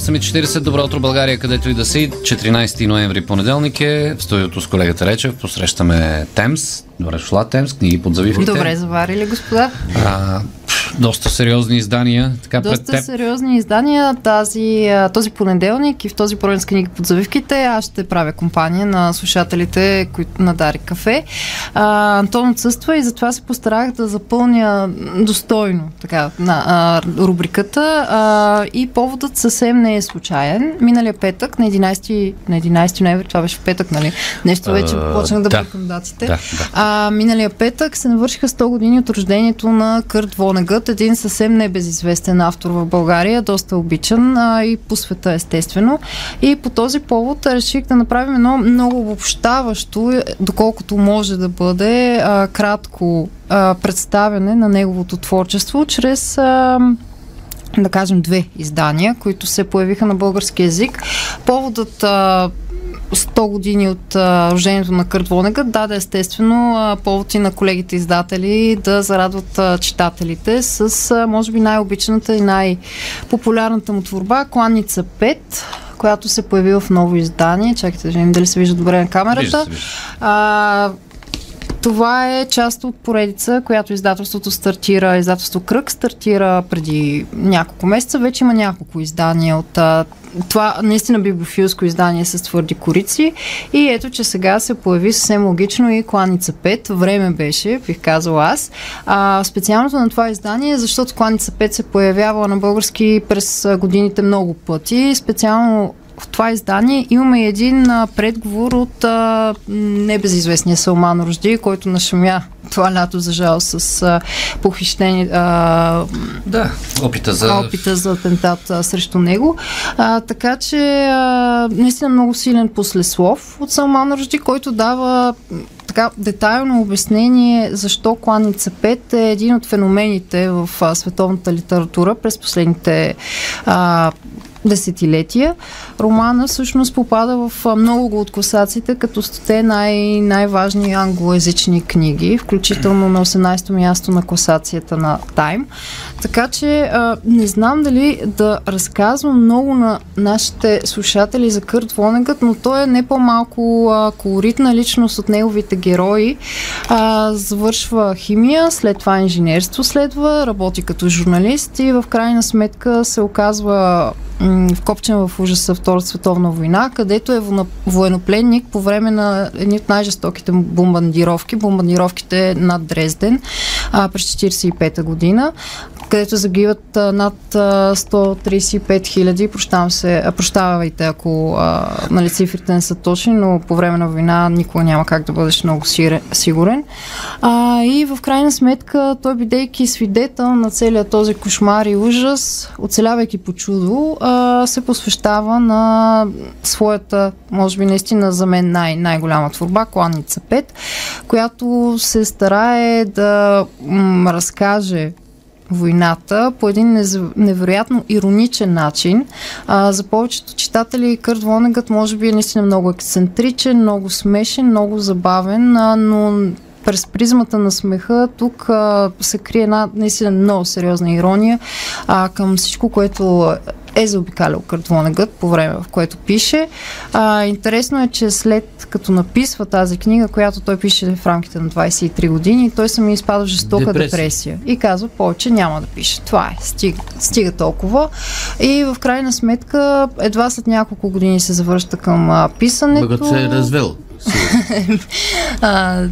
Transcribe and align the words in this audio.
8.40, 0.00 0.60
добро 0.60 0.84
утро 0.84 1.00
България, 1.00 1.38
където 1.38 1.68
и 1.68 1.74
да 1.74 1.84
си. 1.84 2.10
14 2.10 2.86
ноември 2.86 3.20
понеделник 3.20 3.80
е 3.80 4.14
в 4.18 4.22
студиото 4.22 4.60
с 4.60 4.66
колегата 4.66 5.06
Речев. 5.06 5.34
Посрещаме 5.34 6.26
Темс. 6.34 6.84
Добре 7.00 7.16
дошла, 7.16 7.48
Темс, 7.48 7.72
книги 7.72 8.02
под 8.02 8.14
завивките. 8.14 8.52
Добре 8.52 8.76
заварили, 8.76 9.26
господа. 9.26 9.70
А, 10.06 10.40
доста 10.98 11.30
сериозни 11.30 11.76
издания. 11.76 12.32
Така 12.42 12.60
Доста 12.60 12.84
пред 12.84 12.96
теб. 12.96 13.04
сериозни 13.04 13.56
издания. 13.56 14.14
Тази, 14.14 14.90
този 15.14 15.30
понеделник 15.30 16.04
и 16.04 16.08
в 16.08 16.14
този 16.14 16.36
брой 16.36 16.60
с 16.60 16.64
книги 16.64 16.88
под 16.96 17.06
завивките 17.06 17.64
аз 17.64 17.84
ще 17.84 18.04
правя 18.04 18.32
компания 18.32 18.86
на 18.86 19.12
слушателите 19.12 20.08
които, 20.12 20.42
на 20.42 20.54
Дари 20.54 20.78
Кафе. 20.78 21.24
А, 21.74 22.18
Антон 22.18 22.50
отсъства 22.50 22.96
и 22.96 23.02
затова 23.02 23.32
се 23.32 23.42
постарах 23.42 23.92
да 23.92 24.08
запълня 24.08 24.88
достойно 25.16 25.88
така, 26.00 26.30
на 26.38 26.62
а, 26.66 27.02
рубриката. 27.18 28.06
А, 28.10 28.64
и 28.74 28.86
поводът 28.86 29.36
съвсем 29.36 29.82
не 29.82 29.96
е 29.96 30.02
случайен. 30.02 30.72
Миналия 30.80 31.12
петък, 31.12 31.58
на 31.58 31.70
11, 31.70 32.34
на 32.48 32.60
11 32.60 33.00
ноември, 33.00 33.24
това 33.28 33.42
беше 33.42 33.56
в 33.56 33.60
петък, 33.60 33.92
нали? 33.92 34.12
Нещо 34.44 34.72
вече 34.72 34.94
А, 34.94 35.12
почнах 35.14 35.42
да, 35.42 35.48
да. 35.48 35.58
бъркам 35.58 35.88
датите. 35.88 36.26
Да, 36.26 36.38
да. 36.58 36.68
А, 36.72 37.10
миналия 37.10 37.50
петък 37.50 37.96
се 37.96 38.08
навършиха 38.08 38.48
100 38.48 38.68
години 38.68 38.98
от 38.98 39.10
рождението 39.10 39.68
на 39.68 40.02
Кърт 40.08 40.34
Вонегът, 40.34 40.79
един 40.88 41.16
съвсем 41.16 41.54
небезизвестен 41.54 42.40
автор 42.40 42.70
в 42.70 42.86
България, 42.86 43.42
доста 43.42 43.76
обичан 43.76 44.36
а, 44.36 44.64
и 44.64 44.76
по 44.76 44.96
света 44.96 45.32
естествено. 45.32 45.98
И 46.42 46.56
по 46.56 46.70
този 46.70 47.00
повод 47.00 47.46
реших 47.46 47.86
да 47.86 47.96
направим 47.96 48.34
едно 48.34 48.58
много 48.58 49.00
обобщаващо, 49.00 50.10
е, 50.10 50.24
доколкото 50.40 50.96
може 50.96 51.36
да 51.36 51.48
бъде 51.48 52.16
а, 52.16 52.48
кратко 52.48 53.28
а, 53.48 53.74
представяне 53.74 54.54
на 54.54 54.68
неговото 54.68 55.16
творчество 55.16 55.86
чрез 55.86 56.38
а, 56.38 56.78
да 57.78 57.88
кажем, 57.88 58.20
две 58.20 58.48
издания, 58.56 59.16
които 59.20 59.46
се 59.46 59.64
появиха 59.64 60.06
на 60.06 60.14
български 60.14 60.62
язик. 60.62 61.02
Поводът 61.46 62.02
а, 62.02 62.50
100 63.16 63.50
години 63.50 63.88
от 63.88 64.14
а, 64.16 64.52
рождението 64.52 64.92
на 64.92 65.04
Кърт 65.04 65.28
Вонегът 65.28 65.70
даде 65.70 65.96
естествено 65.96 66.76
а, 66.76 66.96
повод 66.96 67.34
и 67.34 67.38
на 67.38 67.52
колегите 67.52 67.96
издатели 67.96 68.76
да 68.84 69.02
зарадват 69.02 69.58
а, 69.58 69.78
читателите 69.78 70.62
с 70.62 71.10
а, 71.10 71.26
може 71.26 71.52
би 71.52 71.60
най-обичаната 71.60 72.36
и 72.36 72.40
най-популярната 72.40 73.92
му 73.92 74.02
творба 74.02 74.44
Кланница 74.44 75.02
5 75.02 75.36
която 75.98 76.28
се 76.28 76.42
появи 76.42 76.74
в 76.74 76.82
ново 76.90 77.16
издание. 77.16 77.74
Чакайте 77.74 78.08
да 78.08 78.12
видим 78.12 78.32
дали 78.32 78.46
се 78.46 78.60
вижда 78.60 78.74
добре 78.74 79.00
на 79.00 79.08
камерата. 79.08 79.40
Вижда 79.40 79.64
се, 79.64 79.70
вижда. 79.70 79.86
А, 80.20 80.90
това 81.82 82.38
е 82.38 82.48
част 82.48 82.84
от 82.84 82.96
поредица, 82.96 83.62
която 83.64 83.92
издателството 83.92 84.50
стартира, 84.50 85.16
издателство 85.16 85.60
Кръг 85.60 85.90
стартира 85.90 86.62
преди 86.70 87.26
няколко 87.32 87.86
месеца. 87.86 88.18
Вече 88.18 88.44
има 88.44 88.54
няколко 88.54 89.00
издания 89.00 89.56
от 89.56 89.78
а, 89.78 90.04
това 90.48 90.76
наистина 90.82 91.18
библиофилско 91.18 91.84
издание 91.84 92.24
с 92.24 92.42
твърди 92.42 92.74
корици. 92.74 93.32
И 93.72 93.88
ето, 93.88 94.10
че 94.10 94.24
сега 94.24 94.60
се 94.60 94.74
появи 94.74 95.12
съвсем 95.12 95.46
логично 95.46 95.90
и 95.90 96.02
Кланица 96.02 96.52
5. 96.52 96.94
Време 96.94 97.30
беше, 97.30 97.80
бих 97.86 98.00
казала 98.00 98.44
аз. 98.44 98.70
А, 99.06 99.44
специалното 99.44 99.96
на 99.96 100.08
това 100.08 100.30
издание 100.30 100.78
защото 100.78 101.14
Кланица 101.14 101.52
5 101.52 101.72
се 101.72 101.82
появява 101.82 102.48
на 102.48 102.56
български 102.56 103.20
през 103.28 103.66
годините 103.78 104.22
много 104.22 104.54
пъти. 104.54 105.14
Специално 105.14 105.94
в 106.20 106.28
това 106.28 106.50
издание 106.50 107.06
имаме 107.10 107.46
един 107.46 107.90
а, 107.90 108.06
предговор 108.16 108.72
от 108.72 109.04
а, 109.04 109.54
небезизвестния 109.68 110.76
Салман 110.76 111.20
Рожди, 111.20 111.58
който 111.58 111.88
нашумя 111.88 112.42
това 112.70 112.92
лято, 112.92 113.20
за 113.20 113.32
жал, 113.32 113.60
с 113.60 114.02
а, 114.02 114.20
похищение, 114.62 115.28
а, 115.32 116.04
Да, 116.46 116.70
опита 117.02 117.32
за... 117.32 117.54
опита 117.54 117.96
за 117.96 118.12
атентат 118.12 118.70
а, 118.70 118.82
срещу 118.82 119.18
него. 119.18 119.56
А, 119.96 120.20
така 120.20 120.56
че 120.56 121.06
а, 121.10 121.68
наистина 121.72 122.08
много 122.08 122.34
силен 122.34 122.68
послеслов 122.68 123.56
от 123.60 123.70
Салман 123.70 124.12
Рожди, 124.12 124.38
който 124.38 124.72
дава 124.72 125.34
така 125.86 126.10
детайлно 126.18 126.80
обяснение 126.80 127.70
защо 127.72 128.14
Кланица 128.14 128.70
5 128.70 129.12
е 129.12 129.30
един 129.30 129.54
от 129.54 129.66
феномените 129.66 130.50
в 130.50 130.70
а, 130.80 130.94
световната 130.94 131.52
литература 131.52 132.14
през 132.14 132.38
последните 132.38 133.14
а, 133.66 134.12
десетилетия. 134.64 135.54
Романа 136.00 136.46
всъщност 136.48 136.94
попада 136.94 137.48
в 137.48 137.76
много 137.76 138.20
от 138.20 138.30
класациите 138.30 138.94
като 138.94 139.22
сте 139.22 139.62
най- 139.62 140.20
най-важни 140.20 140.92
англоязични 140.92 141.82
книги, 141.82 142.38
включително 142.38 143.08
на 143.08 143.24
18-то 143.24 143.72
място 143.72 144.10
на 144.10 144.22
класацията 144.22 144.96
на 144.96 145.18
Time. 145.34 145.64
Така 146.22 146.48
че 146.48 146.80
а, 146.80 147.16
не 147.24 147.46
знам 147.46 147.82
дали 147.82 148.22
да 148.26 148.58
разказвам 148.68 149.44
много 149.44 149.74
на 149.74 149.98
нашите 150.16 150.80
слушатели 150.84 151.50
за 151.50 151.60
Кърт 151.60 151.92
Вонегът, 151.92 152.42
но 152.42 152.54
той 152.54 152.82
е 152.82 152.86
не 152.86 153.06
по-малко 153.06 153.90
а, 153.90 154.12
колоритна 154.18 154.74
личност 154.74 155.18
от 155.18 155.28
неговите 155.28 155.76
герои. 155.76 156.36
А, 156.88 157.32
завършва 157.32 158.14
химия, 158.14 158.70
след 158.70 158.98
това 158.98 159.18
инженерство 159.18 159.84
следва, 159.84 160.46
работи 160.46 160.82
като 160.82 161.08
журналист 161.08 161.78
и 161.78 161.92
в 161.92 162.04
крайна 162.08 162.42
сметка 162.42 163.04
се 163.04 163.20
оказва 163.20 164.12
м, 164.40 164.74
вкопчен 164.74 165.16
в 165.16 165.40
ужаса 165.40 165.74
Втората 165.74 166.06
световна 166.06 166.50
война, 166.50 166.90
където 166.94 167.32
е 167.32 167.42
военнопленник 167.86 168.66
по 168.72 168.80
време 168.80 169.10
на 169.10 169.50
едни 169.58 169.76
от 169.76 169.88
най-жестоките 169.88 170.52
бомбардировки, 170.52 171.56
бомбардировките 171.56 172.54
над 172.54 172.86
Дрезден 172.86 173.40
а, 173.92 174.08
през 174.08 174.34
1945 174.34 175.02
година, 175.02 175.52
където 176.10 176.36
загиват 176.36 176.96
а, 176.96 177.12
над 177.12 177.54
а, 177.54 177.94
135 177.96 179.06
хиляди, 179.06 179.48
прощавам 179.48 179.90
се, 179.90 180.22
а, 180.26 180.32
прощавайте 180.32 181.04
ако 181.04 181.54
а, 181.58 181.88
нали, 182.10 182.30
цифрите 182.30 182.74
не 182.74 182.80
са 182.80 182.94
точни, 182.94 183.32
но 183.32 183.60
по 183.68 183.76
време 183.76 183.98
на 183.98 184.08
война 184.08 184.48
никога 184.48 184.84
няма 184.84 185.04
как 185.04 185.26
да 185.26 185.32
бъдеш 185.32 185.64
много 185.64 185.86
сигурен. 186.32 186.84
А, 187.42 187.82
и 187.84 188.04
в 188.04 188.18
крайна 188.22 188.52
сметка 188.52 189.16
той, 189.22 189.34
бидейки 189.34 189.86
свидетел 189.86 190.54
на 190.54 190.70
целият 190.70 191.10
този 191.10 191.34
кошмар 191.34 191.86
и 191.86 191.96
ужас, 191.96 192.72
оцелявайки 192.78 193.38
по 193.38 193.52
чудо, 193.52 194.16
а, 194.20 194.66
се 194.66 194.80
посвещава 194.80 195.60
на 195.60 196.26
своята, 196.62 197.32
може 197.50 197.78
би 197.78 197.86
наистина 197.86 198.32
за 198.32 198.46
мен 198.46 198.72
най- 198.72 198.96
най-голяма 198.96 199.50
творба, 199.50 199.84
Кланница 199.84 200.40
5, 200.40 200.64
която 201.28 201.94
се 201.98 202.24
старае 202.24 203.04
да 203.04 203.66
м- 203.86 204.32
разкаже 204.32 205.12
войната 205.70 206.52
по 206.60 206.68
един 206.68 207.04
невероятно 207.36 208.04
ироничен 208.08 208.74
начин. 208.74 209.26
А, 209.66 209.92
за 209.92 210.02
повечето 210.02 210.54
читатели 210.54 211.16
Кърт 211.16 211.42
Вонегът 211.42 211.90
може 211.90 212.16
би 212.16 212.28
е 212.28 212.32
наистина 212.32 212.64
много 212.64 212.90
ексцентричен, 212.90 213.78
много 213.78 214.10
смешен, 214.10 214.66
много 214.66 214.98
забавен, 214.98 215.76
а, 215.76 215.96
но 215.96 216.50
през 216.84 217.06
призмата 217.06 217.58
на 217.58 217.70
смеха 217.70 218.28
тук 218.36 218.68
а, 218.68 219.10
се 219.20 219.38
крие 219.38 219.62
една 219.62 219.88
наистина 219.94 220.30
много 220.30 220.64
сериозна 220.64 221.12
ирония 221.12 221.58
а, 222.06 222.28
към 222.28 222.56
всичко, 222.56 222.88
което 222.88 223.54
е 223.94 224.06
заобикалял 224.06 224.60
Кърт 224.60 224.88
Вонегът 224.88 225.30
по 225.30 225.48
време, 225.48 225.74
в 225.74 225.88
което 225.90 226.16
пише. 226.16 226.68
А, 227.12 227.44
интересно 227.44 228.02
е, 228.02 228.08
че 228.08 228.30
след 228.30 228.86
като 228.90 229.12
написва 229.12 229.66
тази 229.66 229.96
книга, 229.96 230.28
която 230.28 230.60
той 230.60 230.76
пише 230.76 231.16
в 231.16 231.26
рамките 231.26 231.58
на 231.58 231.68
23 231.68 232.28
години, 232.28 232.70
той 232.70 232.88
сами 232.88 233.12
изпада 233.12 233.44
в 233.44 233.48
жестока 233.48 233.84
Депресия. 233.84 234.10
депресия. 234.10 234.58
И 234.66 234.76
казва, 234.76 235.08
повече 235.08 235.50
няма 235.50 235.80
да 235.80 235.86
пише. 235.86 236.20
Това 236.20 236.46
е, 236.46 236.56
стига, 236.64 237.02
стига 237.18 237.52
толкова. 237.52 238.08
И 238.60 238.84
в 238.84 238.96
крайна 239.00 239.32
сметка, 239.32 240.08
едва 240.20 240.50
след 240.50 240.66
няколко 240.66 241.10
години 241.10 241.40
се 241.40 241.52
завръща 241.52 241.96
към 241.96 242.30
а, 242.30 242.48
писането. 242.58 243.08
Бъгът 243.08 243.28
се 243.28 243.42
е 243.42 243.48
развел. 243.48 243.96
А, 245.62 246.02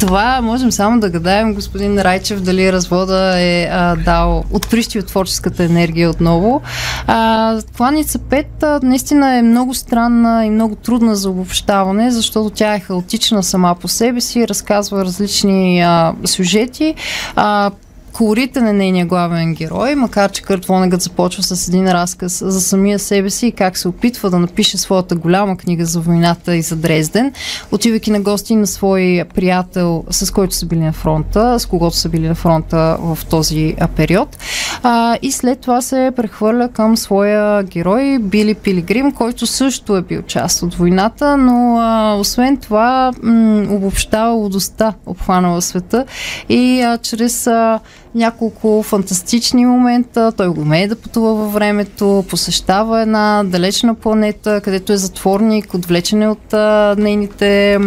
това 0.00 0.40
можем 0.40 0.72
само 0.72 1.00
да 1.00 1.10
гадаем 1.10 1.54
господин 1.54 1.98
Райчев 1.98 2.40
дали 2.40 2.72
развода 2.72 3.40
е 3.40 3.68
а, 3.72 3.96
дал 3.96 4.44
отприщи 4.52 4.98
от 4.98 5.06
творческата 5.06 5.64
енергия 5.64 6.10
отново. 6.10 6.62
А, 7.06 7.60
Кланица 7.76 8.18
5 8.18 8.44
а, 8.62 8.80
наистина 8.82 9.34
е 9.34 9.42
много 9.42 9.74
странна 9.74 10.46
и 10.46 10.50
много 10.50 10.74
трудна 10.74 11.16
за 11.16 11.30
обобщаване, 11.30 12.10
защото 12.10 12.50
тя 12.50 12.74
е 12.74 12.80
хаотична 12.80 13.42
сама 13.42 13.74
по 13.74 13.88
себе 13.88 14.20
си, 14.20 14.48
разказва 14.48 15.04
различни 15.04 15.80
а, 15.80 16.14
сюжети. 16.24 16.94
А, 17.36 17.70
колоритен 18.18 18.66
е 18.66 18.72
нейния 18.72 19.06
главен 19.06 19.54
герой, 19.54 19.94
макар 19.94 20.30
че 20.30 20.42
Кърт 20.42 20.64
Вонегът 20.64 21.02
започва 21.02 21.42
с 21.42 21.68
един 21.68 21.92
разказ 21.92 22.42
за 22.46 22.60
самия 22.60 22.98
себе 22.98 23.30
си 23.30 23.46
и 23.46 23.52
как 23.52 23.76
се 23.76 23.88
опитва 23.88 24.30
да 24.30 24.38
напише 24.38 24.78
своята 24.78 25.14
голяма 25.16 25.56
книга 25.56 25.86
за 25.86 26.00
войната 26.00 26.56
и 26.56 26.62
за 26.62 26.76
Дрезден, 26.76 27.32
отивайки 27.72 28.10
на 28.10 28.20
гости 28.20 28.56
на 28.56 28.66
свой 28.66 29.24
приятел, 29.34 30.04
с 30.10 30.30
който 30.30 30.54
са 30.54 30.66
били 30.66 30.80
на 30.80 30.92
фронта, 30.92 31.60
с 31.60 31.66
когото 31.66 31.96
са 31.96 32.08
били 32.08 32.28
на 32.28 32.34
фронта 32.34 32.96
в 33.00 33.18
този 33.30 33.74
период. 33.96 34.36
А, 34.82 35.18
и 35.22 35.32
след 35.32 35.60
това 35.60 35.80
се 35.80 36.12
прехвърля 36.16 36.68
към 36.68 36.96
своя 36.96 37.62
герой 37.62 38.18
Били 38.18 38.54
Пилигрим, 38.54 39.12
който 39.12 39.46
също 39.46 39.96
е 39.96 40.02
бил 40.02 40.22
част 40.22 40.62
от 40.62 40.74
войната, 40.74 41.36
но 41.36 41.78
а, 41.78 42.14
освен 42.14 42.56
това 42.56 43.12
м- 43.22 43.66
обобщава 43.70 44.32
лудостта, 44.32 44.94
обхванала 45.06 45.62
света 45.62 46.04
и 46.48 46.80
а, 46.80 46.98
чрез 46.98 47.46
а, 47.46 47.80
няколко 48.14 48.82
фантастични 48.82 49.66
момента. 49.66 50.32
Той 50.36 50.48
го 50.48 50.60
умее 50.60 50.88
да 50.88 50.96
пътува 50.96 51.34
във 51.34 51.52
времето, 51.52 52.24
посещава 52.28 53.02
една 53.02 53.44
далечна 53.44 53.94
планета, 53.94 54.60
където 54.60 54.92
е 54.92 54.96
затворник, 54.96 55.74
отвлечене 55.74 56.28
от 56.28 56.52
а, 56.52 56.94
нейните 56.98 57.78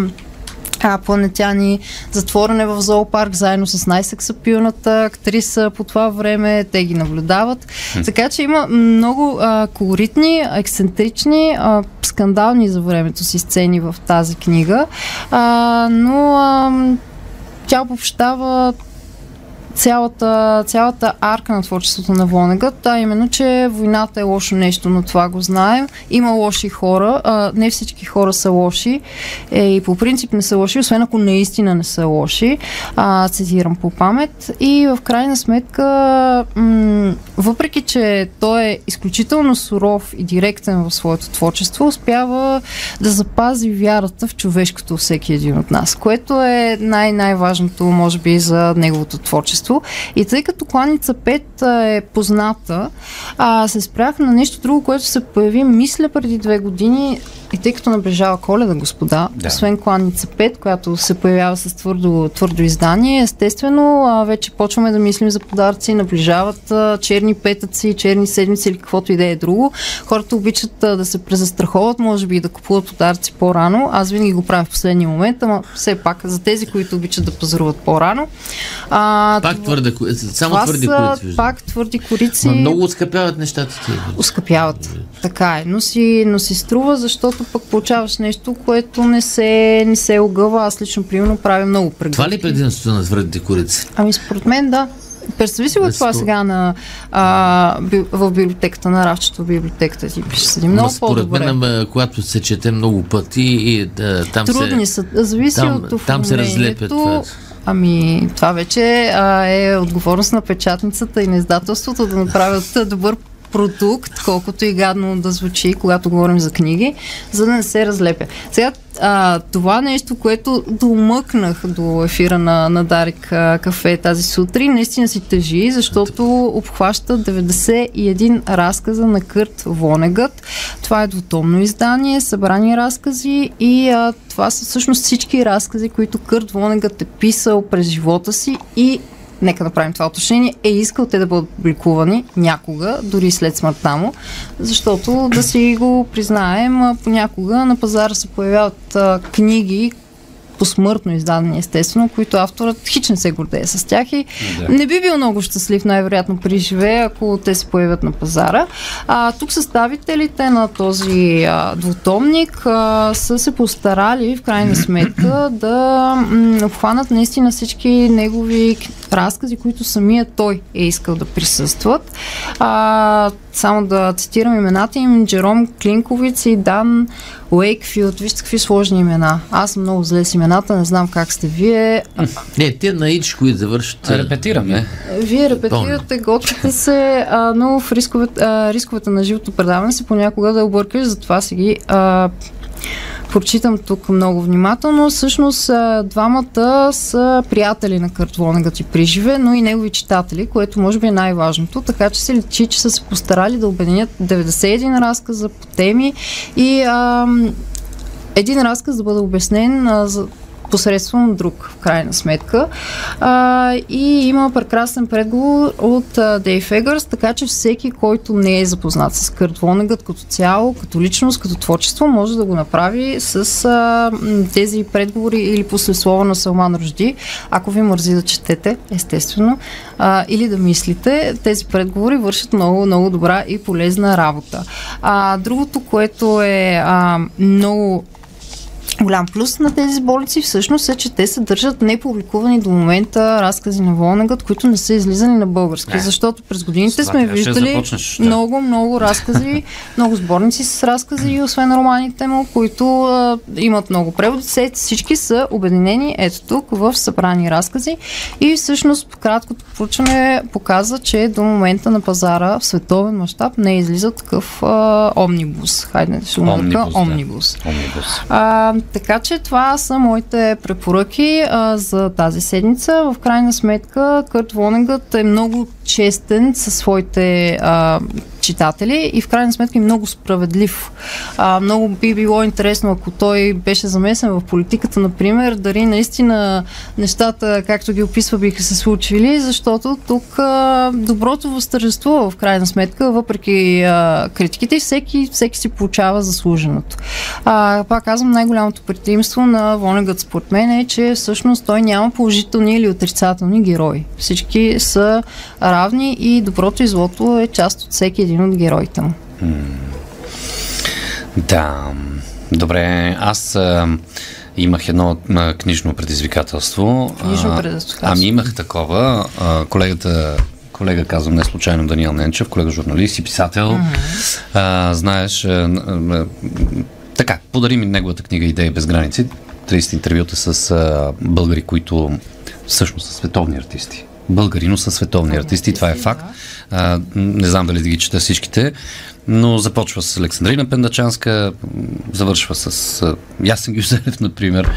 а, 0.83 0.97
планетяни, 0.97 1.79
затворен 2.11 2.59
е 2.59 2.65
в 2.65 2.81
зоопарк 2.81 3.35
заедно 3.35 3.67
с 3.67 3.87
най-сексапилната 3.87 5.05
актриса 5.05 5.71
по 5.75 5.83
това 5.83 6.09
време, 6.09 6.63
те 6.63 6.83
ги 6.83 6.93
наблюдават. 6.93 7.67
Така 8.05 8.29
че 8.29 8.43
има 8.43 8.67
много 8.67 9.37
а, 9.41 9.67
колоритни, 9.73 10.43
ексцентрични, 10.55 11.55
а, 11.59 11.83
скандални 12.01 12.69
за 12.69 12.81
времето 12.81 13.23
си 13.23 13.39
сцени 13.39 13.79
в 13.79 13.95
тази 14.07 14.35
книга, 14.35 14.85
а, 15.31 15.87
но 15.91 16.37
а, 16.37 16.71
тя 17.67 17.81
обобщава 17.81 18.73
цялата, 19.71 20.63
цялата 20.67 21.13
арка 21.21 21.53
на 21.53 21.61
творчеството 21.61 22.13
на 22.13 22.25
Вонегът, 22.25 22.85
а 22.85 22.99
именно, 22.99 23.29
че 23.29 23.67
войната 23.71 24.19
е 24.19 24.23
лошо 24.23 24.55
нещо, 24.55 24.89
но 24.89 25.01
това 25.01 25.29
го 25.29 25.41
знаем. 25.41 25.87
Има 26.09 26.31
лоши 26.31 26.69
хора, 26.69 27.21
а, 27.23 27.51
не 27.55 27.69
всички 27.69 28.05
хора 28.05 28.33
са 28.33 28.51
лоши 28.51 29.01
е, 29.51 29.75
и 29.75 29.81
по 29.81 29.95
принцип 29.95 30.33
не 30.33 30.41
са 30.41 30.57
лоши, 30.57 30.79
освен 30.79 31.01
ако 31.01 31.17
наистина 31.17 31.75
не 31.75 31.83
са 31.83 32.05
лоши. 32.05 32.57
А, 32.95 33.29
цитирам 33.29 33.75
по 33.75 33.89
памет. 33.89 34.51
И 34.59 34.87
в 34.87 35.01
крайна 35.01 35.37
сметка, 35.37 35.83
м- 36.55 37.13
въпреки, 37.37 37.81
че 37.81 38.29
той 38.39 38.63
е 38.63 38.79
изключително 38.87 39.55
суров 39.55 40.13
и 40.17 40.23
директен 40.23 40.83
в 40.83 40.93
своето 40.93 41.29
творчество, 41.29 41.87
успява 41.87 42.61
да 43.01 43.09
запази 43.09 43.71
вярата 43.71 44.27
в 44.27 44.35
човешкото 44.35 44.97
всеки 44.97 45.33
един 45.33 45.57
от 45.57 45.71
нас, 45.71 45.95
което 45.95 46.41
е 46.41 46.77
най-най-важното, 46.79 47.83
може 47.83 48.17
би, 48.17 48.39
за 48.39 48.73
неговото 48.77 49.17
творчество 49.17 49.60
творчество. 49.61 49.81
И 50.15 50.25
тъй 50.25 50.43
като 50.43 50.65
кланица 50.65 51.13
5 51.13 51.41
е 51.97 52.01
позната, 52.01 52.89
а, 53.37 53.67
се 53.67 53.81
спрях 53.81 54.19
на 54.19 54.31
нещо 54.31 54.61
друго, 54.61 54.83
което 54.83 55.05
се 55.05 55.19
появи, 55.19 55.63
мисля, 55.63 56.09
преди 56.09 56.37
две 56.37 56.59
години 56.59 57.19
и 57.53 57.57
тъй 57.57 57.73
като 57.73 57.89
наближава 57.89 58.37
коледа, 58.37 58.75
господа, 58.75 59.29
да. 59.35 59.47
освен 59.47 59.77
кланица 59.77 60.27
5, 60.27 60.57
която 60.57 60.97
се 60.97 61.13
появява 61.13 61.57
с 61.57 61.75
твърдо, 61.75 62.29
твърдо 62.35 62.63
издание, 62.63 63.21
естествено, 63.21 64.05
а, 64.07 64.23
вече 64.23 64.51
почваме 64.51 64.91
да 64.91 64.99
мислим 64.99 65.29
за 65.29 65.39
подаръци, 65.39 65.93
наближават 65.93 66.71
а, 66.71 66.97
черни 67.01 67.33
петъци, 67.33 67.93
черни 67.93 68.27
седмици 68.27 68.69
или 68.69 68.77
каквото 68.77 69.11
и 69.11 69.17
да 69.17 69.25
е 69.25 69.35
друго. 69.35 69.71
Хората 70.05 70.35
обичат 70.35 70.83
а, 70.83 70.97
да 70.97 71.05
се 71.05 71.17
презастраховат, 71.17 71.99
може 71.99 72.27
би 72.27 72.35
и 72.35 72.39
да 72.39 72.49
купуват 72.49 72.87
подаръци 72.87 73.33
по-рано. 73.33 73.89
Аз 73.93 74.11
винаги 74.11 74.33
го 74.33 74.41
правя 74.41 74.65
в 74.65 74.69
последния 74.69 75.09
момент, 75.09 75.43
ама 75.43 75.63
все 75.75 75.95
пак 75.95 76.17
за 76.23 76.39
тези, 76.39 76.65
които 76.65 76.95
обичат 76.95 77.25
да 77.25 77.31
пазаруват 77.31 77.75
по-рано. 77.75 78.27
А, 78.89 79.39
пак 79.41 79.50
това, 79.53 79.63
твърде, 79.63 79.93
само 80.15 80.55
това 80.55 80.63
твърди 80.65 80.87
корици. 80.87 81.35
Пак 81.35 81.63
твърди 81.63 81.99
корици. 81.99 82.47
Но 82.47 82.55
много 82.55 82.83
оскъпяват 82.83 83.37
нещата 83.37 83.79
ти. 83.85 83.91
Оскъпяват. 84.17 84.89
Така 85.21 85.57
е. 85.57 85.63
Но 85.67 85.81
си, 85.81 86.23
но 86.27 86.39
си 86.39 86.55
струва, 86.55 86.97
защото 86.97 87.43
пък 87.43 87.63
получаваш 87.63 88.17
нещо, 88.17 88.55
което 88.65 89.03
не 89.03 89.21
се, 89.21 89.83
не 89.87 89.95
се 89.95 90.19
огъва. 90.19 90.65
Аз 90.65 90.81
лично, 90.81 91.03
примерно, 91.03 91.37
правя 91.37 91.65
много 91.65 91.89
прегръдки. 91.89 92.17
Това 92.17 92.29
ли 92.29 92.35
е 92.35 92.41
предимството 92.41 92.95
на 92.95 93.03
твърдите 93.03 93.39
корици? 93.39 93.87
Ами 93.95 94.13
според 94.13 94.45
мен 94.45 94.69
да. 94.69 94.87
Представи 95.37 95.69
си 95.69 95.79
го 95.79 95.91
това 95.91 96.13
сега 96.13 96.43
на, 96.43 96.73
а, 97.11 97.81
би, 97.81 98.05
в 98.11 98.31
библиотеката, 98.31 98.89
на 98.89 99.05
рафчето 99.05 99.43
в 99.43 99.47
библиотеката 99.47 100.07
ти 100.07 100.23
ще 100.33 100.47
седи 100.47 100.67
много 100.67 100.85
Ма, 100.87 100.91
според 100.91 101.29
по-добре. 101.29 101.53
мен, 101.53 101.85
когато 101.91 102.21
се 102.21 102.41
чете 102.41 102.71
много 102.71 103.03
пъти 103.03 103.41
и 103.41 103.85
да, 103.85 104.25
там 104.25 104.45
Трудни 104.45 104.85
се... 104.85 104.93
са. 104.93 105.05
Зависи 105.13 105.55
там, 105.55 105.83
от 105.91 106.05
там 106.05 106.25
се 106.25 106.37
разлепят. 106.37 106.89
Това. 106.89 107.23
Ами, 107.65 108.29
това 108.35 108.51
вече 108.51 109.11
а, 109.15 109.45
е 109.45 109.77
отговорност 109.77 110.33
на 110.33 110.41
печатницата 110.41 111.23
и 111.23 111.27
на 111.27 111.37
издателството 111.37 112.07
да 112.07 112.17
направят 112.17 112.77
добър 112.85 113.15
продукт, 113.51 114.23
колкото 114.25 114.65
и 114.65 114.73
гадно 114.73 115.21
да 115.21 115.31
звучи, 115.31 115.73
когато 115.73 116.09
говорим 116.09 116.39
за 116.39 116.51
книги, 116.51 116.95
за 117.31 117.45
да 117.45 117.51
не 117.51 117.63
се 117.63 117.85
разлепя. 117.85 118.25
Сега, 118.51 118.71
а, 119.01 119.39
това 119.39 119.81
нещо, 119.81 120.15
което 120.15 120.63
домъкнах 120.67 121.67
до 121.67 122.03
ефира 122.03 122.39
на, 122.39 122.69
на 122.69 122.83
Дарик 122.83 123.27
кафе 123.61 123.97
тази 123.97 124.23
сутрин, 124.23 124.73
наистина 124.73 125.07
си 125.07 125.19
тежи, 125.19 125.71
защото 125.71 126.45
обхваща 126.45 127.19
91 127.19 128.49
разказа 128.49 129.05
на 129.05 129.21
Кърт 129.21 129.63
Вонегът. 129.65 130.41
Това 130.83 131.03
е 131.03 131.07
двутомно 131.07 131.61
издание, 131.61 132.21
събрани 132.21 132.77
разкази 132.77 133.49
и 133.59 133.89
а, 133.89 134.13
това 134.29 134.51
са 134.51 134.65
всъщност 134.65 135.03
всички 135.03 135.45
разкази, 135.45 135.89
които 135.89 136.17
Кърт 136.17 136.51
Вонегът 136.51 137.01
е 137.01 137.05
писал 137.05 137.61
през 137.61 137.87
живота 137.87 138.33
си 138.33 138.57
и 138.75 138.99
нека 139.41 139.63
направим 139.63 139.93
това 139.93 140.05
уточнение, 140.07 140.53
е 140.63 140.69
искал 140.69 141.05
те 141.05 141.19
да 141.19 141.27
бъдат 141.27 141.49
публикувани 141.49 142.25
някога, 142.37 142.99
дори 143.03 143.31
след 143.31 143.57
смъртта 143.57 143.97
му, 143.97 144.13
защото 144.59 145.29
да 145.33 145.43
си 145.43 145.75
го 145.79 146.07
признаем, 146.13 146.97
понякога 147.03 147.65
на 147.65 147.75
пазара 147.75 148.13
се 148.13 148.27
появяват 148.27 148.97
книги, 149.31 149.91
посмъртно 150.61 151.13
издадени, 151.13 151.59
естествено, 151.59 152.09
които 152.09 152.37
авторът 152.37 152.87
хич 152.87 153.09
не 153.09 153.17
се 153.17 153.31
гордее 153.31 153.67
с 153.67 153.87
тях 153.87 154.13
и 154.13 154.25
Да. 154.59 154.69
не 154.69 154.87
би 154.87 155.01
бил 155.01 155.17
много 155.17 155.41
щастлив, 155.41 155.85
най-вероятно 155.85 156.37
при 156.37 156.57
живее, 156.57 156.99
ако 157.03 157.39
те 157.45 157.55
се 157.55 157.65
появят 157.65 158.03
на 158.03 158.11
пазара. 158.11 158.67
А, 159.07 159.31
тук 159.31 159.51
съставителите 159.51 160.49
на 160.49 160.67
този 160.67 161.43
а, 161.43 161.75
двутомник 161.75 162.65
а, 162.65 163.11
са 163.13 163.39
се 163.39 163.51
постарали, 163.55 164.37
в 164.37 164.41
крайна 164.41 164.75
сметка, 164.75 165.49
да 165.51 165.77
м, 166.29 166.65
обхванат 166.65 167.11
наистина 167.11 167.51
всички 167.51 167.89
негови 167.89 168.77
разкази, 169.13 169.57
които 169.57 169.83
самия 169.83 170.25
той 170.25 170.61
е 170.73 170.83
искал 170.83 171.15
да 171.15 171.25
присъстват. 171.25 172.11
А, 172.59 173.31
само 173.53 173.87
да 173.87 174.13
цитирам 174.13 174.55
имената 174.55 174.99
им, 174.99 175.25
Джером 175.25 175.67
Клинковиц 175.81 176.45
и 176.45 176.55
Дан 176.55 177.07
Уейкфилд. 177.51 178.19
Вижте 178.19 178.39
какви 178.39 178.59
сложни 178.59 178.99
имена. 178.99 179.39
Аз 179.51 179.71
съм 179.71 179.83
много 179.83 180.03
зле 180.03 180.25
с 180.25 180.33
имената, 180.33 180.77
не 180.77 180.85
знам 180.85 181.07
как 181.07 181.31
сте 181.31 181.47
вие. 181.47 182.03
Не, 182.57 182.71
те 182.71 182.93
на 182.93 183.09
ич, 183.09 183.33
които 183.33 183.57
завършат. 183.57 184.09
Репетираме. 184.09 184.85
Вие 185.19 185.49
репетирате, 185.49 186.17
готвите 186.17 186.71
се, 186.71 187.25
а, 187.29 187.53
но 187.55 187.79
в 187.79 187.91
рисковете, 187.91 188.43
а, 188.43 188.73
рисковете 188.73 189.09
на 189.09 189.23
живото 189.23 189.51
предаване 189.51 189.91
се 189.91 190.05
понякога 190.05 190.53
да 190.53 190.63
объркаш, 190.63 191.03
затова 191.03 191.41
си 191.41 191.55
ги 191.55 191.77
а, 191.87 192.29
прочитам 193.31 193.77
тук 193.77 194.09
много 194.09 194.41
внимателно. 194.41 195.09
Всъщност 195.09 195.71
двамата 196.03 196.89
са 196.93 197.43
приятели 197.49 197.99
на 197.99 198.09
Кърт 198.09 198.35
Вонегът 198.35 198.79
и 198.79 198.83
приживе, 198.83 199.37
но 199.37 199.53
и 199.53 199.61
негови 199.61 199.89
читатели, 199.89 200.47
което 200.47 200.79
може 200.79 200.99
би 200.99 201.07
е 201.07 201.11
най-важното, 201.11 201.81
така 201.81 202.09
че 202.09 202.21
се 202.21 202.35
личи, 202.35 202.67
че 202.67 202.81
са 202.81 202.89
се 202.89 203.01
постарали 203.01 203.57
да 203.57 203.67
обединят 203.67 204.09
91 204.23 205.01
разказа 205.01 205.49
по 205.49 205.67
теми 205.67 206.13
и 206.55 206.81
а, 206.81 207.27
един 208.35 208.61
разказ 208.61 208.97
да 208.97 209.03
бъде 209.03 209.19
обяснен 209.19 209.87
а, 209.87 210.07
за 210.07 210.27
посредством 210.71 211.35
друг, 211.35 211.69
в 211.71 211.77
крайна 211.77 212.13
сметка. 212.13 212.67
А, 213.19 213.73
и 213.89 214.27
има 214.27 214.51
прекрасен 214.53 215.07
предговор 215.07 215.73
от 215.77 216.43
Дейв 216.43 216.71
Егърс, 216.71 217.05
така 217.05 217.33
че 217.33 217.45
всеки, 217.45 217.91
който 217.91 218.33
не 218.33 218.59
е 218.59 218.65
запознат 218.65 219.15
с 219.15 219.29
Кърт 219.29 219.57
Вонегът 219.57 220.03
като 220.03 220.21
цяло, 220.21 220.73
като 220.73 221.01
личност, 221.01 221.41
като 221.41 221.55
творчество, 221.55 222.07
може 222.07 222.37
да 222.37 222.45
го 222.45 222.55
направи 222.55 223.19
с 223.19 223.65
а, 223.65 224.11
тези 224.53 224.83
предговори 224.83 225.37
или 225.37 225.63
послеслова 225.63 226.25
на 226.25 226.35
Салман 226.35 226.75
Рожди, 226.75 227.15
ако 227.51 227.71
ви 227.71 227.81
мързи 227.81 228.13
да 228.13 228.21
четете, 228.21 228.77
естествено, 228.91 229.57
а, 229.97 230.25
или 230.27 230.47
да 230.47 230.57
мислите, 230.57 231.33
тези 231.43 231.65
предговори 231.65 232.17
вършат 232.17 232.53
много, 232.53 232.85
много 232.85 233.09
добра 233.09 233.43
и 233.47 233.63
полезна 233.63 234.17
работа. 234.17 234.63
А, 235.01 235.37
другото, 235.37 235.79
което 235.79 236.41
е 236.41 236.81
а, 236.85 237.19
много 237.39 238.03
Голям 239.01 239.25
плюс 239.25 239.59
на 239.59 239.75
тези 239.75 239.93
сборници 239.93 240.41
всъщност 240.41 240.89
е, 240.89 240.95
че 240.95 241.09
те 241.09 241.27
съдържат 241.27 241.81
непубликувани 241.81 242.59
до 242.59 242.69
момента 242.69 243.41
разкази 243.41 243.81
на 243.81 243.93
Вонегът, 243.93 244.43
които 244.43 244.67
не 244.67 244.77
са 244.77 244.93
излизани 244.93 245.37
на 245.37 245.47
български, 245.47 245.93
Не. 245.93 245.99
защото 245.99 246.43
през 246.43 246.63
годините 246.63 247.03
сме 247.03 247.27
виждали 247.27 247.69
започнеш, 247.69 248.17
да. 248.17 248.25
много, 248.25 248.61
много 248.61 249.01
разкази, 249.01 249.63
много 249.97 250.15
сборници 250.15 250.63
с 250.63 250.83
разкази 250.83 251.31
и 251.31 251.41
освен 251.41 251.75
романите 251.75 252.27
му, 252.27 252.47
които 252.53 253.03
а, 253.03 253.37
имат 253.57 253.89
много 253.89 254.11
преводи. 254.11 254.43
Всички 254.73 255.15
са 255.15 255.47
обединени 255.51 256.15
ето 256.17 256.41
тук 256.41 256.67
в 256.71 256.93
събрани 256.97 257.51
разкази 257.51 257.97
и 258.39 258.55
всъщност 258.55 259.15
краткото 259.15 259.65
проучване 259.77 260.41
показва, 260.53 260.99
че 260.99 261.27
до 261.27 261.43
момента 261.43 261.91
на 261.91 262.01
пазара 262.01 262.59
в 262.59 262.65
световен 262.65 263.17
мащаб 263.17 263.57
не 263.57 263.77
излиза 263.77 264.11
такъв 264.11 264.63
а, 264.63 265.11
омнибус. 265.15 265.85
Хайде, 265.85 266.21
ще 266.25 266.41
Омнибус, 266.41 266.93
да. 266.93 266.99
омнибус. 266.99 267.57
Омнибус. 267.65 268.05
А, 268.29 268.73
така 268.81 269.19
че 269.19 269.39
това 269.39 269.77
са 269.77 269.99
моите 269.99 270.57
препоръки 270.63 271.43
а, 271.49 271.77
за 271.77 272.09
тази 272.09 272.41
седмица. 272.41 273.03
В 273.03 273.19
крайна 273.19 273.53
сметка 273.53 274.23
Кърт 274.31 274.51
Вонегът 274.51 275.13
е 275.13 275.23
много 275.23 275.67
честен 275.83 276.55
със 276.55 276.75
своите 276.75 277.57
а, 277.61 277.99
читатели 278.41 279.11
и 279.13 279.21
в 279.21 279.27
крайна 279.27 279.53
сметка 279.53 279.77
е 279.77 279.81
много 279.81 280.07
справедлив. 280.07 280.91
А, 281.37 281.59
много 281.59 281.89
би 281.89 282.15
било 282.15 282.43
интересно, 282.43 282.91
ако 282.91 283.11
той 283.11 283.53
беше 283.53 283.87
замесен 283.87 284.31
в 284.31 284.41
политиката, 284.41 284.99
например, 284.99 285.55
дали 285.55 285.85
наистина 285.85 286.63
нещата, 286.97 287.63
както 287.67 287.93
ги 287.93 288.03
описва, 288.03 288.37
биха 288.37 288.63
се 288.63 288.75
случили, 288.75 289.39
защото 289.39 289.97
тук 290.07 290.39
а, 290.39 290.91
доброто 290.93 291.49
възтържествува 291.49 292.29
в 292.29 292.35
крайна 292.35 292.67
сметка, 292.67 293.11
въпреки 293.11 293.83
а, 293.83 294.29
критиките, 294.33 294.75
и 294.75 294.79
всеки, 294.79 295.29
всеки 295.31 295.57
си 295.57 295.69
получава 295.69 296.21
заслуженото. 296.21 296.97
А, 297.45 297.83
пак 297.89 298.03
казвам, 298.05 298.31
най-голямото 298.31 298.81
предимство 298.81 299.41
на 299.41 299.77
Вонегът 299.77 300.19
според 300.19 300.51
мен 300.51 300.71
е, 300.71 300.87
че 300.87 301.13
всъщност 301.15 301.65
той 301.65 301.81
няма 301.81 302.11
положителни 302.11 302.75
или 302.75 302.89
отрицателни 302.89 303.61
герои. 303.61 304.05
Всички 304.17 304.75
са 304.79 305.23
равни 305.71 306.17
и 306.19 306.41
доброто 306.41 306.83
и 306.83 306.87
злото 306.87 307.39
е 307.39 307.47
част 307.47 307.81
от 307.81 307.91
всеки 307.91 308.21
един 308.21 308.49
от 308.49 308.57
героите 308.57 309.01
му. 309.01 309.13
Да, 311.37 311.91
добре. 312.51 313.15
Аз 313.19 313.55
а, 313.55 313.87
имах 314.57 314.89
едно 314.89 315.17
а, 315.29 315.53
книжно 315.53 315.93
предизвикателство. 315.93 317.15
Книжно 317.21 317.51
А, 317.51 317.57
предизвикателство. 317.57 318.07
Ами 318.11 318.25
имах 318.25 318.55
такова. 318.55 319.25
А, 319.39 319.65
колегата 319.65 320.37
колега, 320.81 321.05
казвам 321.05 321.35
не 321.35 321.43
случайно 321.43 321.87
Даниел 321.87 322.13
Ненчев, 322.13 322.49
колега 322.49 322.71
журналист 322.71 323.19
и 323.19 323.23
писател. 323.23 323.79
А, 324.53 324.93
знаеш, 324.93 325.45
а, 325.45 325.49
а, 325.49 326.25
така, 327.17 327.39
подари 327.51 327.77
ми 327.77 327.85
неговата 327.85 328.23
книга 328.23 328.45
Идеи 328.45 328.69
без 328.69 328.85
граници. 328.85 329.25
30 329.69 329.93
интервюта 329.93 330.35
с 330.35 330.71
а, 330.71 331.13
българи, 331.21 331.61
които 331.61 332.11
всъщност 332.67 333.07
са 333.07 333.13
световни 333.13 333.57
артисти. 333.57 334.05
Българи, 334.29 334.67
но 334.67 334.77
са 334.77 334.91
световни 334.91 335.35
артисти, 335.35 335.73
това 335.73 335.89
е 335.89 335.95
факт. 335.95 336.25
А, 336.71 336.99
не 337.15 337.47
знам 337.47 337.67
дали 337.67 337.81
да 337.81 337.89
ги 337.89 337.97
чета 337.97 338.19
всичките, 338.19 338.71
но 339.27 339.57
започва 339.57 340.01
с 340.01 340.17
Александрина 340.17 340.69
Пендачанска, 340.69 341.51
завършва 342.13 342.55
с 342.55 343.01
а, 343.01 343.15
Ясен 343.43 343.73
Гюзелев, 343.73 344.19
например. 344.19 344.71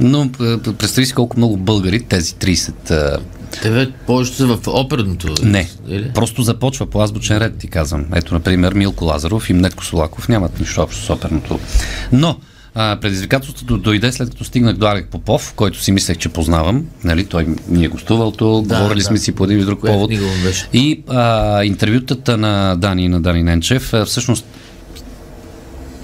Но 0.00 0.30
представи 0.78 1.06
си 1.06 1.12
колко 1.12 1.36
много 1.36 1.56
българи, 1.56 2.00
тези 2.00 2.34
30 2.34 2.90
а, 2.90 3.18
Те 3.62 3.70
бе, 3.70 3.90
повечето 4.06 4.36
са 4.36 4.46
в 4.46 4.58
оперното. 4.66 5.34
не, 5.42 5.70
Или? 5.88 6.10
просто 6.14 6.42
започва 6.42 6.86
по 6.86 7.02
азбучен 7.02 7.38
ред, 7.38 7.56
ти 7.58 7.68
казвам. 7.68 8.06
Ето, 8.14 8.34
например, 8.34 8.74
Милко 8.74 9.04
Лазаров 9.04 9.50
и 9.50 9.52
Мнетко 9.52 9.84
Солаков 9.84 10.28
нямат 10.28 10.60
нищо 10.60 10.82
общо 10.82 11.04
с 11.04 11.10
оперното. 11.10 11.60
Но 12.12 12.36
а, 12.74 12.96
предизвикателството 12.96 13.78
дойде 13.78 14.12
след 14.12 14.30
като 14.30 14.44
стигнах 14.44 14.76
до 14.76 14.86
Алек 14.86 15.08
Попов, 15.08 15.52
който 15.54 15.82
си 15.82 15.92
мислех, 15.92 16.18
че 16.18 16.28
познавам. 16.28 16.86
Нали, 17.04 17.24
той 17.24 17.46
ми 17.68 17.84
е 17.84 17.88
гостувал 17.88 18.30
тук, 18.30 18.66
Да, 18.66 18.76
говорили 18.76 18.98
да. 18.98 19.04
сме 19.04 19.18
си 19.18 19.32
по 19.32 19.44
един 19.44 19.58
или 19.58 19.64
друг 19.64 19.80
повод. 19.80 20.10
И 20.72 21.02
а, 21.08 21.64
интервютата 21.64 22.36
на 22.36 22.76
Дани 22.76 23.04
и 23.04 23.08
на 23.08 23.20
Дани 23.20 23.42
Ненчев, 23.42 23.92
всъщност 24.06 24.44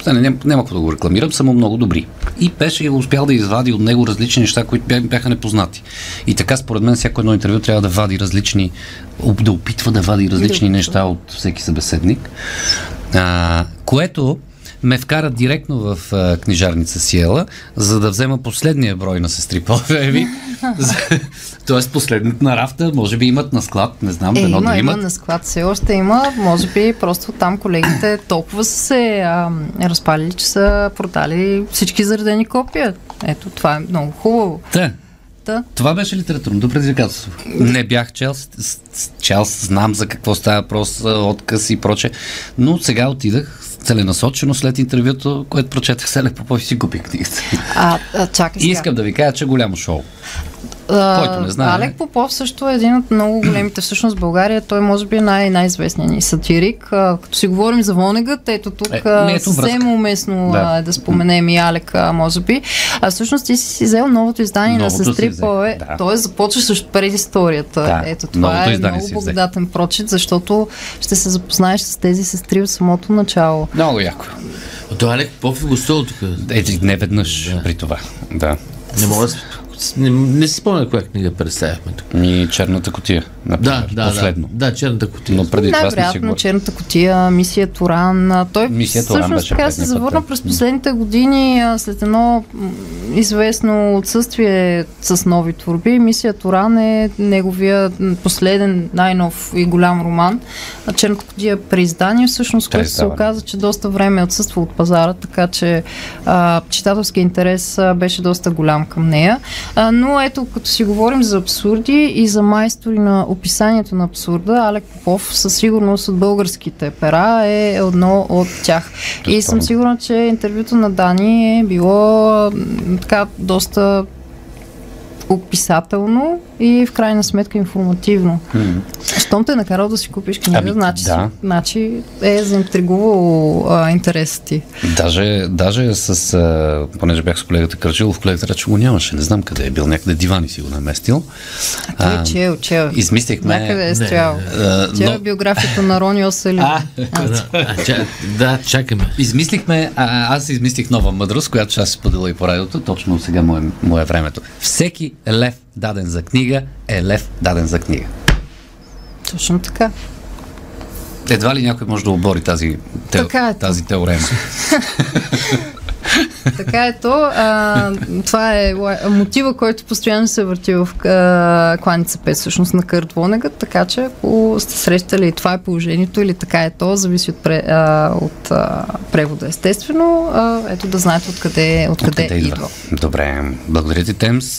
сега 0.00 0.12
не, 0.12 0.20
няма, 0.20 0.36
няма 0.44 0.62
какво 0.62 0.74
да 0.74 0.80
го 0.80 0.92
рекламирам, 0.92 1.32
са 1.32 1.44
му 1.44 1.52
много 1.52 1.76
добри. 1.76 2.06
И 2.40 2.50
беше 2.58 2.90
успял 2.90 3.26
да 3.26 3.34
извади 3.34 3.72
от 3.72 3.80
него 3.80 4.06
различни 4.06 4.40
неща, 4.40 4.64
които 4.64 4.86
бя- 4.86 5.08
бяха 5.08 5.28
непознати. 5.28 5.82
И 6.26 6.34
така, 6.34 6.56
според 6.56 6.82
мен, 6.82 6.94
всяко 6.94 7.20
едно 7.20 7.34
интервю 7.34 7.58
трябва 7.58 7.82
да 7.82 7.88
вади 7.88 8.18
различни, 8.18 8.70
да 9.40 9.52
опитва 9.52 9.92
да 9.92 10.00
вади 10.02 10.30
различни 10.30 10.54
опитва. 10.56 10.68
неща 10.70 11.04
от 11.04 11.32
всеки 11.32 11.62
събеседник. 11.62 12.30
А, 13.14 13.64
което 13.84 14.38
ме 14.82 14.98
вкара 14.98 15.30
директно 15.30 15.78
в 15.78 16.12
а, 16.12 16.36
книжарница 16.36 17.00
Сиела, 17.00 17.46
за 17.76 18.00
да 18.00 18.10
взема 18.10 18.38
последния 18.38 18.96
брой 18.96 19.20
на 19.20 19.28
сестри 19.28 19.60
Полвеви. 19.60 20.26
Тоест 21.66 21.92
последната 21.92 22.44
на 22.44 22.56
рафта, 22.56 22.92
може 22.94 23.16
би 23.16 23.26
имат 23.26 23.52
на 23.52 23.62
склад, 23.62 24.02
не 24.02 24.12
знам, 24.12 24.36
Е, 24.36 24.40
дано 24.40 24.56
има, 24.58 24.70
да 24.70 24.78
има 24.78 24.92
имат. 24.92 25.02
на 25.02 25.10
склад, 25.10 25.44
все 25.44 25.62
още 25.62 25.92
има. 25.92 26.32
Може 26.36 26.66
би 26.66 26.94
просто 27.00 27.32
там 27.32 27.58
колегите 27.58 28.18
толкова 28.18 28.64
са 28.64 28.76
се 28.76 29.20
а, 29.20 29.50
разпалили, 29.82 30.32
че 30.32 30.46
са 30.46 30.90
продали 30.96 31.64
всички 31.70 32.04
заредени 32.04 32.46
копия. 32.46 32.94
Ето, 33.24 33.50
това 33.50 33.74
е 33.74 33.80
много 33.80 34.10
хубаво. 34.12 34.60
Та, 34.72 34.90
Та, 35.50 35.64
Това 35.74 35.94
беше 35.94 36.16
литературното 36.16 36.68
предизвикателство. 36.68 37.30
Не 37.46 37.84
бях 37.84 38.12
чел, 38.12 38.34
чел, 39.20 39.44
знам 39.44 39.94
за 39.94 40.06
какво 40.06 40.34
става 40.34 40.62
въпрос, 40.62 41.00
отказ 41.04 41.70
и 41.70 41.76
проче, 41.76 42.10
но 42.58 42.78
сега 42.78 43.08
отидах 43.08 43.60
целенасочено 43.84 44.54
след 44.54 44.78
интервюто, 44.78 45.46
което 45.48 45.70
прочетах 45.70 46.10
с 46.10 46.16
Елек 46.16 46.34
Попов 46.34 46.62
и 46.62 46.64
си 46.64 46.78
купих 46.78 47.02
книгата. 47.02 47.42
а, 47.76 47.98
а 48.14 48.26
чакай 48.26 48.60
И 48.60 48.62
сега. 48.62 48.72
искам 48.72 48.94
да 48.94 49.02
ви 49.02 49.12
кажа, 49.12 49.32
че 49.32 49.44
е 49.44 49.46
голямо 49.46 49.76
шоу. 49.76 50.02
Който 51.18 51.40
не 51.40 51.50
знае. 51.50 51.68
Алек 51.68 51.94
Попов 51.94 52.32
също 52.32 52.68
е 52.68 52.74
един 52.74 52.96
от 52.96 53.10
много 53.10 53.40
големите 53.40 53.80
всъщност 53.80 54.16
в 54.16 54.20
България. 54.20 54.60
Той 54.60 54.80
може 54.80 55.06
би 55.06 55.16
е 55.16 55.20
най- 55.20 55.50
най-известният 55.50 56.12
ни 56.12 56.22
сатирик. 56.22 56.88
А, 56.92 57.18
като 57.22 57.38
си 57.38 57.46
говорим 57.46 57.82
за 57.82 57.94
Вонегът, 57.94 58.48
ето 58.48 58.70
тук 58.70 58.94
Е, 58.94 59.10
не, 59.24 59.32
ето 59.32 59.44
съвсем 59.44 59.86
уместно 59.88 60.46
Да. 60.46 60.58
да. 60.58 60.64
А, 60.68 60.82
да 60.82 60.92
споменем 60.92 61.48
и 61.48 61.56
Алек, 61.56 61.92
може 62.12 62.40
би. 62.40 62.62
А 63.00 63.10
всъщност 63.10 63.46
ти 63.46 63.56
си 63.56 63.66
си 63.66 63.84
взел 63.84 64.08
новото 64.08 64.42
издание 64.42 64.78
Новото 64.78 64.98
на 64.98 65.04
Сестри 65.04 65.36
Пове. 65.36 65.76
да. 65.80 65.96
Тоест 65.98 66.22
започваш 66.22 66.70
от 66.70 66.88
предисторията. 66.88 67.80
Да, 67.80 68.02
Ето 68.06 68.26
това 68.26 68.48
новото 68.48 68.70
е 68.70 68.90
много 68.90 69.08
благодатен 69.12 69.66
прочит, 69.66 70.08
защото 70.08 70.68
ще 71.00 71.16
се 71.16 71.28
запознаеш 71.30 71.80
с 71.80 71.96
тези 71.96 72.24
сестри 72.24 72.62
от 72.62 72.70
самото 72.70 73.12
начало. 73.12 73.68
Много 73.74 74.00
яко. 74.00 74.24
То 74.98 75.08
Алек 75.08 75.30
Попов 75.30 75.62
е 75.62 75.66
гостувал 75.66 76.04
тук. 76.04 76.16
Е, 76.50 76.64
не 76.82 76.96
веднъж 76.96 77.44
Да. 77.46 77.62
при 77.62 77.74
това. 77.74 77.96
Да. 78.34 78.56
Не 79.00 79.06
мога 79.06 79.26
да 79.26 79.32
не, 79.96 80.10
не 80.10 80.48
си 80.48 80.54
спомня 80.54 80.88
коя 80.88 81.02
книга 81.02 81.30
представяхме 81.30 81.92
тук. 81.92 82.06
И 82.14 82.48
черната 82.50 82.90
котия, 82.92 83.24
например, 83.46 83.86
Да, 83.88 84.02
да, 84.04 84.08
последно. 84.10 84.48
да. 84.52 84.66
Да, 84.70 84.74
черната 84.74 85.06
кутия. 85.10 85.36
Но 85.36 85.50
преди 85.50 85.66
това 85.72 85.80
сме 85.80 85.90
си 85.90 85.96
Най-вероятно 85.96 86.20
говорили. 86.20 86.38
черната 86.40 86.74
котия, 86.74 87.30
мисия 87.30 87.66
Туран. 87.66 88.46
Той 88.52 88.68
Мисия 88.68 89.06
Туран 89.06 89.22
всъщност 89.22 89.48
така 89.48 89.70
се 89.70 89.84
завърна 89.84 90.22
през 90.22 90.42
последните 90.42 90.92
години 90.92 91.62
след 91.78 92.02
едно 92.02 92.44
известно 93.14 93.96
отсъствие 93.96 94.84
с 95.02 95.26
нови 95.26 95.52
творби. 95.52 95.98
Мисия 95.98 96.32
Туран 96.32 96.78
е 96.78 97.10
неговия 97.18 97.90
последен, 98.22 98.90
най-нов 98.94 99.52
и 99.56 99.64
голям 99.64 100.00
роман. 100.02 100.40
А 100.86 100.92
черната 100.92 101.24
котия 101.24 101.54
е 101.54 101.60
преиздание, 101.60 102.26
всъщност, 102.26 102.70
което 102.70 102.88
се 102.88 103.04
оказа, 103.04 103.40
че 103.40 103.56
доста 103.56 103.88
време 103.88 104.20
е 104.20 104.24
отсъства 104.24 104.62
от 104.62 104.70
пазара, 104.70 105.14
така 105.14 105.46
че 105.46 105.82
а, 106.26 106.60
читателския 106.70 107.22
интерес 107.22 107.78
а, 107.78 107.94
беше 107.94 108.22
доста 108.22 108.50
голям 108.50 108.86
към 108.86 109.08
нея. 109.08 109.38
А, 109.76 109.92
но 109.92 110.20
ето, 110.20 110.46
като 110.54 110.68
си 110.68 110.84
говорим 110.84 111.22
за 111.22 111.38
абсурди 111.38 112.12
и 112.14 112.28
за 112.28 112.42
майстори 112.42 112.98
на 112.98 113.24
описанието 113.28 113.94
на 113.94 114.04
абсурда, 114.04 114.52
Алек 114.52 114.84
Попов 114.84 115.36
със 115.36 115.56
сигурност 115.56 116.08
от 116.08 116.18
българските 116.18 116.90
пера 116.90 117.42
е 117.44 117.74
едно 117.74 118.26
от 118.28 118.48
тях. 118.64 118.92
И 119.28 119.42
съм 119.42 119.62
сигурна, 119.62 119.96
че 119.96 120.14
интервюто 120.14 120.74
на 120.74 120.90
Дани 120.90 121.60
е 121.60 121.64
било 121.64 122.50
така 123.00 123.26
доста 123.38 124.04
описателно 125.30 126.40
и 126.60 126.86
в 126.86 126.92
крайна 126.92 127.24
сметка 127.24 127.58
информативно. 127.58 128.40
Щом 129.18 129.44
те 129.44 129.52
е 129.52 129.56
накарал 129.56 129.88
да 129.88 129.98
си 129.98 130.08
купиш 130.08 130.38
книга, 130.38 130.58
Ами, 130.58 130.70
значи, 130.72 131.04
да. 131.04 131.30
значи 131.42 131.90
е 132.22 132.42
заинтригувал 132.42 133.20
а, 133.70 133.90
интереса 133.90 134.42
ти. 134.42 134.62
Даже, 134.96 135.46
даже 135.50 135.94
с, 135.94 136.34
а, 136.34 136.98
понеже 136.98 137.22
бях 137.22 137.38
с 137.38 137.42
колегата 137.42 137.76
Кърчилов, 137.76 138.20
колегата 138.20 138.48
рече, 138.48 138.54
че 138.54 138.70
го 138.70 138.78
нямаше, 138.78 139.16
не 139.16 139.22
знам 139.22 139.42
къде 139.42 139.66
е 139.66 139.70
бил, 139.70 139.86
някъде 139.86 140.14
дивани 140.14 140.48
си 140.48 140.60
го 140.60 140.68
наместил. 140.68 141.22
Той 141.98 142.06
е 142.06 142.10
А, 142.10 142.24
чел, 142.24 142.56
чел. 142.56 142.90
Измислихме... 142.94 143.58
Някъде 143.58 143.88
е 143.88 143.94
стоял. 143.94 144.38
а, 144.58 144.92
Чел 144.94 145.06
но- 145.06 145.12
е 145.12 145.18
биографията 145.18 145.82
на 145.82 146.00
Рони 146.00 146.26
Осели. 146.26 146.60
А, 146.70 146.82
а, 147.52 147.84
ча, 147.84 147.96
да, 148.38 148.58
чакаме. 148.60 149.06
Измислихме, 149.18 149.92
а, 149.96 150.36
аз 150.36 150.48
измислих 150.48 150.90
нова 150.90 151.12
мъдрост, 151.12 151.48
която 151.48 151.72
ще 151.72 151.80
аз 151.80 151.90
споделя 151.90 152.30
и 152.30 152.34
по 152.34 152.48
радиото, 152.48 152.80
точно 152.80 153.18
сега 153.20 153.42
му 153.42 153.56
е, 153.56 153.60
му 153.82 153.98
е 153.98 154.04
времето. 154.04 154.40
Всеки 154.60 155.12
лев 155.28 155.54
даден 155.76 156.06
за 156.06 156.22
книга 156.22 156.62
е 156.88 157.04
лев 157.04 157.28
даден 157.42 157.66
за 157.66 157.78
книга. 157.78 158.06
Точно 159.30 159.58
така. 159.58 159.90
Едва 161.30 161.54
ли 161.54 161.62
някой 161.62 161.86
може 161.86 162.04
да 162.04 162.10
обори 162.10 162.40
тази, 162.40 162.78
те, 163.10 163.18
Така 163.18 163.48
е. 163.48 163.58
тази 163.58 163.84
теорема. 163.84 164.22
така 166.56 166.86
е 166.86 166.92
то. 166.92 167.30
А, 167.34 167.92
това 168.26 168.54
е 168.54 168.74
мотива, 169.08 169.56
който 169.56 169.84
постоянно 169.84 170.28
се 170.28 170.44
върти 170.44 170.74
в 170.74 170.88
а, 171.04 171.76
кланица 171.82 172.18
5, 172.18 172.34
всъщност 172.34 172.74
на 172.74 172.82
Кърт 172.82 173.12
Вонегът, 173.12 173.52
така 173.52 173.84
че 173.84 174.00
ако 174.00 174.56
сте 174.58 174.72
срещали 174.72 175.28
и 175.28 175.32
това 175.32 175.52
е 175.52 175.58
положението 175.58 176.20
или 176.20 176.34
така 176.34 176.62
е 176.62 176.70
то, 176.70 176.96
зависи 176.96 177.30
от, 177.30 177.36
пре, 177.36 177.62
а, 177.68 178.12
от 178.20 178.50
а, 178.50 178.84
превода 179.12 179.48
естествено, 179.48 180.30
а, 180.34 180.60
ето 180.68 180.86
да 180.86 180.98
знаете 180.98 181.30
откъде, 181.30 181.88
откъде, 181.90 182.22
Откъде 182.22 182.40
идва. 182.40 182.68
Добре, 182.92 183.42
благодаря 183.68 184.04
ти, 184.04 184.14
Темс. 184.14 184.58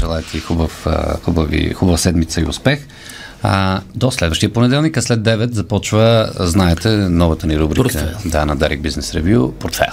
Желая 0.00 0.22
ти 0.32 0.40
хубав, 0.40 0.86
хубави, 1.22 1.72
хубава 1.72 1.98
седмица 1.98 2.40
и 2.40 2.44
успех. 2.44 2.86
А, 3.42 3.80
до 3.94 4.10
следващия 4.10 4.52
понеделник, 4.52 4.96
а 4.96 5.02
след 5.02 5.20
9 5.20 5.52
започва, 5.52 6.30
знаете, 6.38 6.88
новата 6.88 7.46
ни 7.46 7.58
рубрика 7.58 7.82
Портфейл. 7.82 8.08
да, 8.24 8.46
на 8.46 8.56
Дарик 8.56 8.80
Бизнес 8.80 9.14
Ревю 9.14 9.52
Портфейл. 9.52 9.92